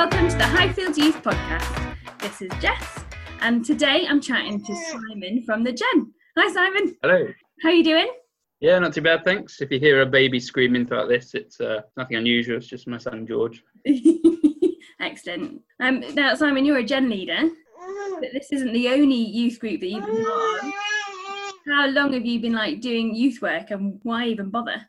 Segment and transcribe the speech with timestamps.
[0.00, 1.94] welcome to the Highfield Youth Podcast.
[2.20, 3.04] This is Jess,
[3.42, 6.14] and today I'm chatting to Simon from the Gen.
[6.38, 6.96] Hi, Simon.
[7.02, 7.28] Hello.
[7.62, 8.10] How are you doing?
[8.60, 9.60] Yeah, not too bad, thanks.
[9.60, 12.56] If you hear a baby screaming throughout this, it's uh, nothing unusual.
[12.56, 13.62] It's just my son George.
[15.00, 15.60] Excellent.
[15.80, 17.50] Um, now, Simon, you're a Gen leader,
[18.20, 20.72] but this isn't the only youth group that you've been part of.
[21.68, 24.80] How long have you been like doing youth work, and why even bother?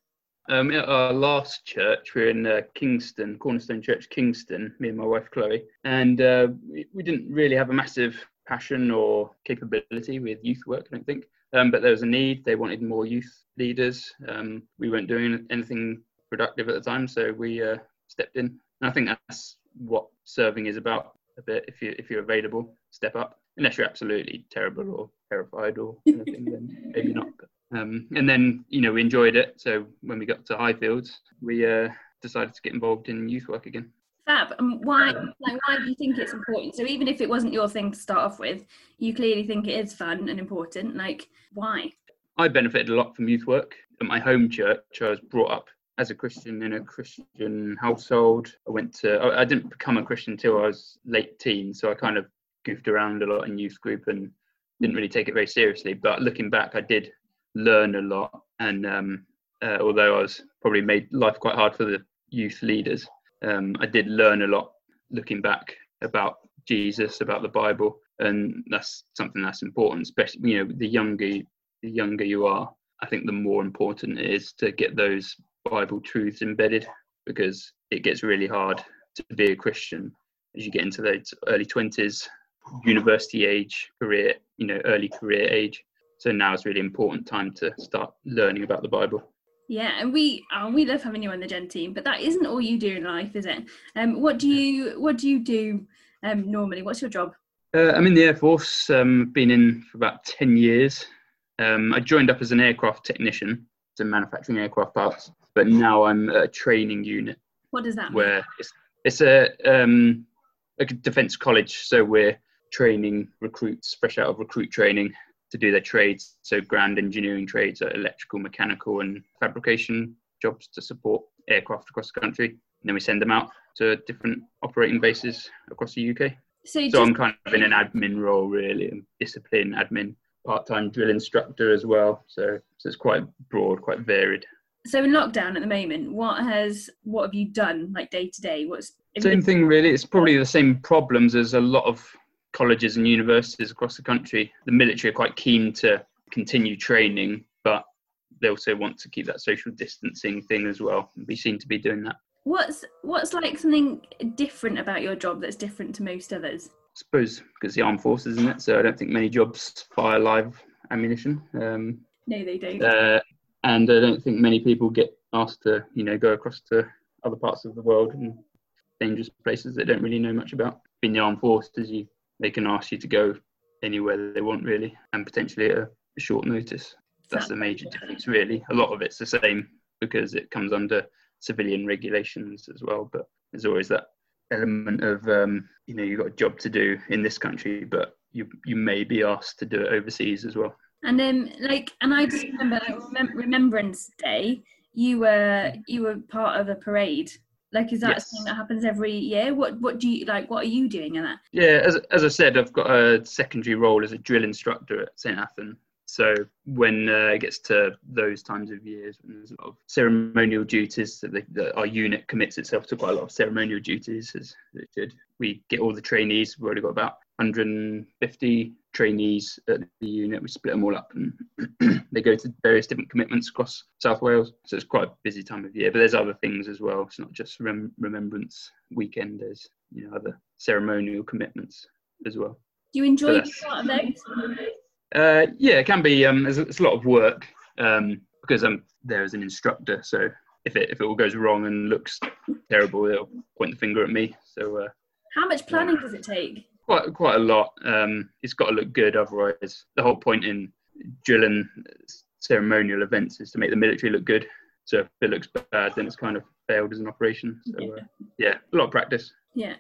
[0.52, 4.98] Um, at our last church, we are in uh, Kingston, Cornerstone Church, Kingston, me and
[4.98, 10.20] my wife Chloe, and uh, we, we didn't really have a massive passion or capability
[10.20, 11.24] with youth work, I don't think.
[11.54, 12.44] Um, but there was a need.
[12.44, 14.14] They wanted more youth leaders.
[14.28, 17.78] Um, we weren't doing anything productive at the time, so we uh,
[18.10, 18.48] stepped in.
[18.82, 21.64] And I think that's what serving is about a bit.
[21.70, 23.40] If you if you're available, step up.
[23.56, 27.28] Unless you're absolutely terrible or terrified or anything, then maybe not.
[27.40, 29.60] But, um, and then you know we enjoyed it.
[29.60, 31.90] So when we got to Highfields, we uh,
[32.22, 33.90] decided to get involved in youth work again.
[34.26, 34.54] Fab.
[34.60, 35.12] And why?
[35.40, 36.76] Like, why do you think it's important?
[36.76, 38.66] So even if it wasn't your thing to start off with,
[38.98, 40.96] you clearly think it is fun and important.
[40.96, 41.92] Like, why?
[42.38, 43.76] I benefited a lot from youth work.
[44.00, 45.68] At my home church, I was brought up
[45.98, 48.54] as a Christian in a Christian household.
[48.68, 51.96] I went to, I didn't become a Christian until I was late teen, so I
[51.96, 52.26] kind of
[52.64, 54.32] goofed around a lot in youth group and
[54.80, 55.94] didn't really take it very seriously.
[55.94, 57.12] But looking back, I did
[57.56, 58.42] learn a lot.
[58.60, 59.26] And um,
[59.62, 63.08] uh, although I was probably made life quite hard for the youth leaders,
[63.44, 64.72] um, I did learn a lot
[65.10, 66.38] looking back about
[66.68, 70.04] Jesus, about the Bible, and that's something that's important.
[70.04, 71.40] Especially, you know, the younger
[71.82, 72.72] the younger you are,
[73.02, 75.36] I think the more important it is to get those
[75.70, 76.88] Bible truths embedded
[77.26, 78.84] because it gets really hard
[79.16, 80.12] to be a Christian
[80.56, 82.28] as you get into those early 20s,
[82.86, 85.84] university age, career, you know, early career age.
[86.22, 89.24] So now it's really important time to start learning about the Bible.
[89.68, 92.46] Yeah, and we oh, we love having you on the Gen team, but that isn't
[92.46, 93.64] all you do in life, is it?
[93.96, 95.88] Um, what do you what do you do
[96.22, 96.84] um, normally?
[96.84, 97.34] What's your job?
[97.76, 98.88] Uh, I'm in the Air Force.
[98.92, 101.08] Um, been in for about ten years.
[101.58, 103.66] Um, I joined up as an aircraft technician,
[103.96, 107.40] so manufacturing aircraft parts, but now I'm a training unit.
[107.72, 108.18] What does that mean?
[108.18, 108.72] Where it's,
[109.06, 110.28] it's a, um,
[110.80, 112.38] a defence college, so we're
[112.72, 115.12] training recruits fresh out of recruit training
[115.52, 121.24] to do their trades, so ground engineering trades, electrical, mechanical, and fabrication jobs to support
[121.50, 122.48] aircraft across the country.
[122.48, 126.34] And then we send them out to different operating bases across the UK.
[126.66, 126.96] So, so just...
[126.96, 132.24] I'm kind of in an admin role, really, discipline admin part-time drill instructor as well.
[132.28, 134.46] So, so it's quite broad, quite varied.
[134.88, 138.42] So in lockdown at the moment, what has what have you done like day to
[138.42, 138.66] day?
[138.66, 139.90] What's same thing really.
[139.90, 142.04] It's probably the same problems as a lot of
[142.54, 144.52] colleges and universities across the country.
[144.66, 147.84] The military are quite keen to continue training, but
[148.42, 151.12] they also want to keep that social distancing thing as well.
[151.28, 152.16] We seem to be doing that.
[152.44, 154.02] What's what's like something
[154.36, 156.70] different about your job that's different to most others?
[156.72, 158.62] I suppose because the armed forces, isn't it?
[158.62, 161.42] So I don't think many jobs fire live ammunition.
[161.54, 162.84] Um, no, they don't.
[162.84, 163.20] Uh,
[163.64, 166.88] and I don't think many people get asked to, you know, go across to
[167.24, 168.34] other parts of the world and
[169.00, 170.82] dangerous places they don't really know much about.
[171.04, 172.08] In the armed forces, you
[172.42, 173.36] they can ask you to go
[173.84, 176.96] anywhere they want, really, and potentially at a short notice.
[177.30, 178.64] That's the major difference, really.
[178.72, 179.68] A lot of it's the same
[180.02, 181.06] because it comes under
[181.40, 184.08] civilian regulations as well, but there's always that
[184.52, 188.16] element of um, you know you've got a job to do in this country, but
[188.32, 190.76] you you may be asked to do it overseas as well.
[191.04, 194.62] And then like, and I just remember like, Remembrance Day,
[194.94, 197.32] you were you were part of a parade.
[197.74, 198.30] Like, is that yes.
[198.30, 199.54] something that happens every year?
[199.54, 200.50] What what do you like?
[200.50, 201.40] What are you doing in that?
[201.52, 205.20] Yeah, as as I said, I've got a secondary role as a drill instructor at
[205.20, 205.78] St Athan,
[206.12, 209.78] so when uh, it gets to those times of years, when there's a lot of
[209.88, 214.36] ceremonial duties, that, the, our unit commits itself to quite a lot of ceremonial duties,
[214.38, 215.14] as it should.
[215.40, 216.60] We get all the trainees.
[216.60, 220.42] We've already got about 150 trainees at the unit.
[220.42, 224.54] We split them all up, and they go to various different commitments across South Wales.
[224.66, 225.92] So it's quite a busy time of year.
[225.92, 227.04] But there's other things as well.
[227.04, 229.40] It's not just rem- Remembrance Weekend.
[229.40, 231.86] There's you know other ceremonial commitments
[232.26, 232.60] as well.
[232.94, 234.24] Do you enjoy being part of those?
[235.16, 236.26] Uh, yeah, it can be.
[236.26, 237.48] Um, it's, it's a lot of work
[237.78, 240.02] um, because I'm there as an instructor.
[240.04, 240.30] So
[240.66, 242.20] if it if it all goes wrong and looks
[242.70, 244.36] terrible, they'll point the finger at me.
[244.46, 244.88] So uh,
[245.36, 246.66] how much planning does it take?
[246.92, 247.74] Quite quite a lot.
[247.86, 249.16] Um, it's got to look good.
[249.16, 250.72] Otherwise, the whole point in
[251.26, 251.68] drilling
[252.40, 254.48] ceremonial events is to make the military look good.
[254.86, 257.62] So if it looks bad, then it's kind of failed as an operation.
[257.66, 259.32] So yeah, uh, yeah a lot of practice.
[259.56, 259.76] Yeah,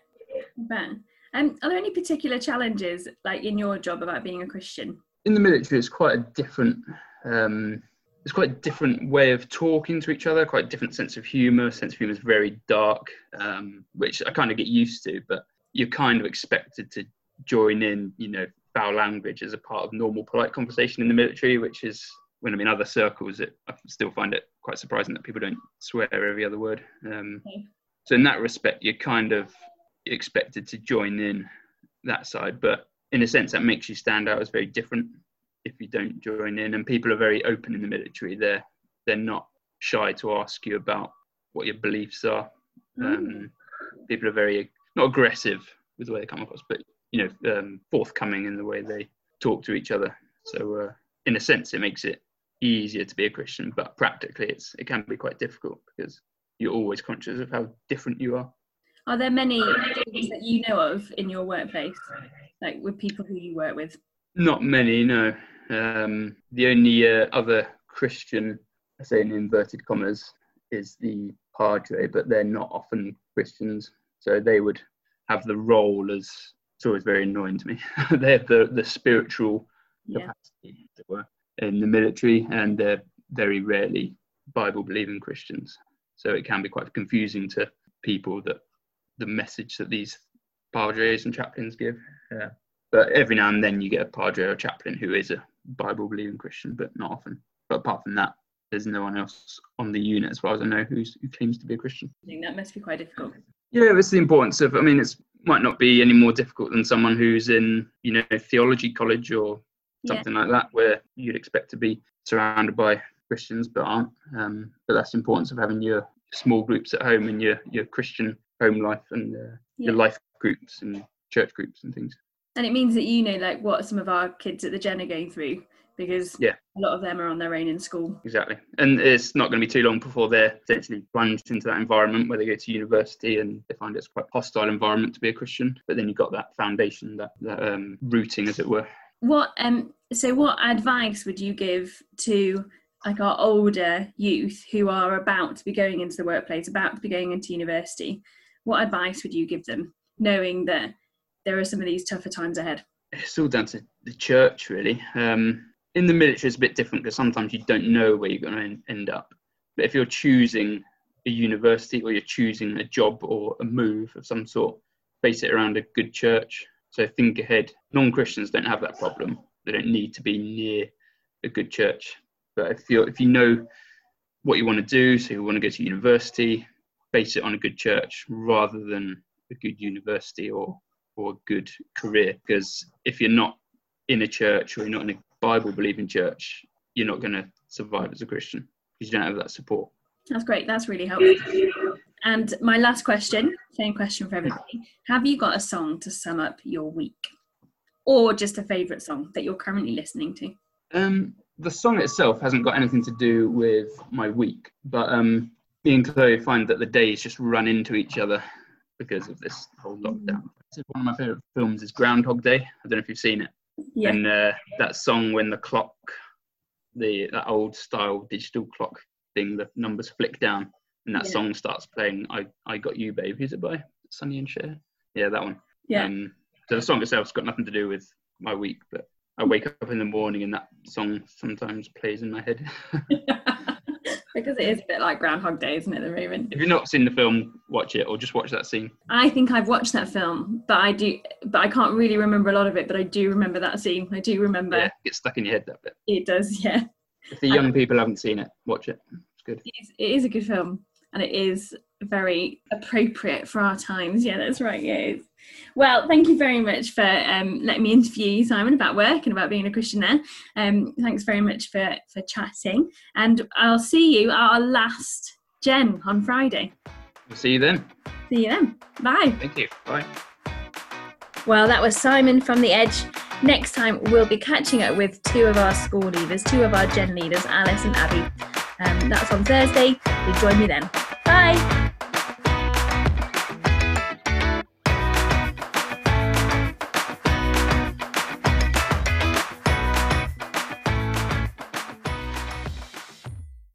[0.55, 1.03] Ben.
[1.33, 4.97] Um, are there any particular challenges, like in your job, about being a Christian?
[5.25, 6.77] in the military, it's quite a different
[7.25, 7.81] um,
[8.23, 11.25] it's quite a different way of talking to each other, quite a different sense of
[11.25, 11.71] humour.
[11.71, 13.07] Sense of humour is very dark,
[13.39, 17.05] um, which I kind of get used to, but you're kind of expected to
[17.45, 21.13] join in, you know, foul language as a part of normal polite conversation in the
[21.13, 22.05] military, which is
[22.41, 25.57] when I'm in other circles, it, I still find it quite surprising that people don't
[25.79, 26.83] swear every other word.
[27.05, 27.65] Um, okay.
[28.05, 29.53] So in that respect, you're kind of
[30.07, 31.45] expected to join in
[32.03, 35.07] that side, but in a sense, that makes you stand out as very different
[35.65, 36.73] if you don't join in.
[36.73, 38.35] And people are very open in the military.
[38.35, 38.63] They're
[39.05, 39.47] they're not
[39.79, 41.11] shy to ask you about
[41.53, 42.49] what your beliefs are.
[42.99, 43.15] Mm.
[43.15, 43.51] Um,
[44.07, 45.67] people are very not aggressive
[45.97, 49.07] with the way they come across, but you know, um, forthcoming in the way they
[49.39, 50.15] talk to each other.
[50.45, 50.91] So, uh,
[51.25, 52.21] in a sense, it makes it
[52.61, 56.21] easier to be a Christian, but practically, it's it can be quite difficult because
[56.59, 58.51] you're always conscious of how different you are.
[59.07, 59.61] Are there many
[60.11, 61.97] things that you know of in your workplace,
[62.61, 63.97] like with people who you work with?
[64.35, 65.33] Not many, no.
[65.69, 68.59] Um, the only uh, other Christian,
[68.99, 70.31] I say in inverted commas,
[70.71, 74.79] is the padre, but they're not often Christians, so they would
[75.27, 76.31] have the role as
[76.77, 77.79] it's always very annoying to me.
[78.17, 79.67] they have the, the spiritual
[80.07, 80.21] yeah.
[80.21, 81.25] capacity, as it were,
[81.59, 84.15] in the military, and they're very rarely
[84.53, 85.77] Bible believing Christians.
[86.15, 87.69] So it can be quite confusing to
[88.03, 88.57] people that
[89.19, 90.17] the message that these
[90.73, 91.97] padres and chaplains give.
[92.31, 92.49] Yeah.
[92.91, 96.09] But every now and then you get a padre or chaplain who is a Bible
[96.09, 97.39] believing Christian, but not often.
[97.69, 98.33] But apart from that,
[98.71, 101.57] there's no one else on the unit, as far as I know, who's who claims
[101.59, 102.13] to be a Christian.
[102.23, 103.33] I think that must be quite difficult.
[103.71, 104.75] Yeah, it's the importance of.
[104.75, 108.37] I mean, it's might not be any more difficult than someone who's in, you know,
[108.37, 109.59] theology college or
[110.05, 110.39] something yeah.
[110.41, 114.09] like that, where you'd expect to be surrounded by Christians but aren't.
[114.37, 117.85] Um, but that's the importance of having your small groups at home and your your
[117.85, 119.87] Christian home life and uh, yeah.
[119.87, 122.15] your life groups and church groups and things.
[122.55, 125.01] And it means that you know like what some of our kids at the Gen
[125.01, 125.63] are going through
[126.05, 126.55] because yeah.
[126.77, 128.19] a lot of them are on their own in school.
[128.25, 128.57] Exactly.
[128.77, 132.29] And it's not going to be too long before they're essentially plunged into that environment
[132.29, 135.29] where they go to university and they find it's quite a hostile environment to be
[135.29, 135.79] a Christian.
[135.87, 138.87] But then you've got that foundation, that, that um, rooting, as it were.
[139.21, 142.65] What um so what advice would you give to
[143.05, 147.01] like our older youth who are about to be going into the workplace, about to
[147.01, 148.21] be going into university?
[148.63, 150.93] What advice would you give them, knowing that
[151.45, 152.83] there are some of these tougher times ahead?
[153.11, 155.01] It's all down to the church, really.
[155.15, 155.65] Um,
[155.95, 158.81] in the military it's a bit different because sometimes you don't know where you're going
[158.85, 159.33] to end up.
[159.75, 160.83] But if you're choosing
[161.25, 164.77] a university or you're choosing a job or a move of some sort,
[165.21, 166.65] base it around a good church.
[166.89, 167.71] So think ahead.
[167.93, 169.39] Non Christians don't have that problem.
[169.65, 170.87] They don't need to be near
[171.43, 172.15] a good church.
[172.55, 173.65] But if you if you know
[174.43, 176.67] what you want to do, so you want to go to university,
[177.13, 179.21] base it on a good church rather than
[179.51, 180.77] a good university or
[181.15, 182.35] or a good career.
[182.45, 183.57] Because if you're not
[184.07, 186.63] in a church or you're not in a Bible believing church,
[186.95, 188.67] you're not going to survive as a Christian
[188.99, 189.89] because you don't have that support.
[190.29, 190.67] That's great.
[190.67, 191.35] That's really helpful.
[192.23, 194.87] And my last question, same question for everybody.
[195.07, 197.15] Have you got a song to sum up your week?
[198.05, 200.53] Or just a favourite song that you're currently listening to?
[200.93, 205.51] Um, the song itself hasn't got anything to do with my week, but um,
[205.83, 208.43] me and Chloe find that the days just run into each other
[208.99, 210.43] because of this whole lockdown.
[210.87, 212.55] One of my favourite films is Groundhog Day.
[212.55, 213.49] I don't know if you've seen it.
[213.95, 214.09] Yeah.
[214.09, 215.93] And uh, that song when the clock,
[216.95, 218.99] the that old style digital clock
[219.33, 220.71] thing, the numbers flick down,
[221.05, 221.31] and that yeah.
[221.31, 222.27] song starts playing.
[222.29, 223.37] I I got you, babe.
[223.37, 223.83] Who's it by?
[224.09, 224.77] Sonny and Cher.
[225.15, 225.59] Yeah, that one.
[225.87, 226.05] Yeah.
[226.05, 226.33] Um,
[226.69, 228.07] so the song itself's got nothing to do with
[228.39, 232.31] my week, but I wake up in the morning and that song sometimes plays in
[232.31, 232.69] my head.
[234.33, 235.97] because it is a bit like Groundhog Day, isn't it?
[235.97, 236.49] At the moment.
[236.51, 238.89] If you've not seen the film, watch it or just watch that scene.
[239.09, 242.53] I think I've watched that film, but I do, but I can't really remember a
[242.53, 242.87] lot of it.
[242.87, 244.07] But I do remember that scene.
[244.11, 244.77] I do remember.
[244.77, 245.93] Yeah, it gets stuck in your head that bit.
[246.07, 246.83] It does, yeah.
[247.31, 248.99] If the young um, people haven't seen it, watch it.
[249.11, 249.61] It's good.
[249.63, 250.79] It is, it is a good film,
[251.13, 254.25] and it is very appropriate for our times.
[254.25, 254.81] Yeah, that's right.
[254.81, 255.13] Yeah.
[255.75, 259.31] Well, thank you very much for um, letting me interview you, Simon, about work and
[259.31, 260.19] about being a Christian there.
[260.55, 262.89] Um, thanks very much for, for chatting.
[263.15, 266.73] And I'll see you at our last Gen on Friday.
[267.29, 267.85] We'll see you then.
[268.29, 268.75] See you then.
[269.01, 269.33] Bye.
[269.39, 269.69] Thank you.
[269.85, 270.05] Bye.
[271.47, 273.05] Well, that was Simon from The Edge.
[273.41, 276.85] Next time, we'll be catching up with two of our school leaders, two of our
[276.87, 278.31] Gen leaders, Alice and Abby.
[278.79, 279.95] Um, that's on Thursday.
[280.03, 280.89] Please join me then.
[281.25, 281.80] Bye.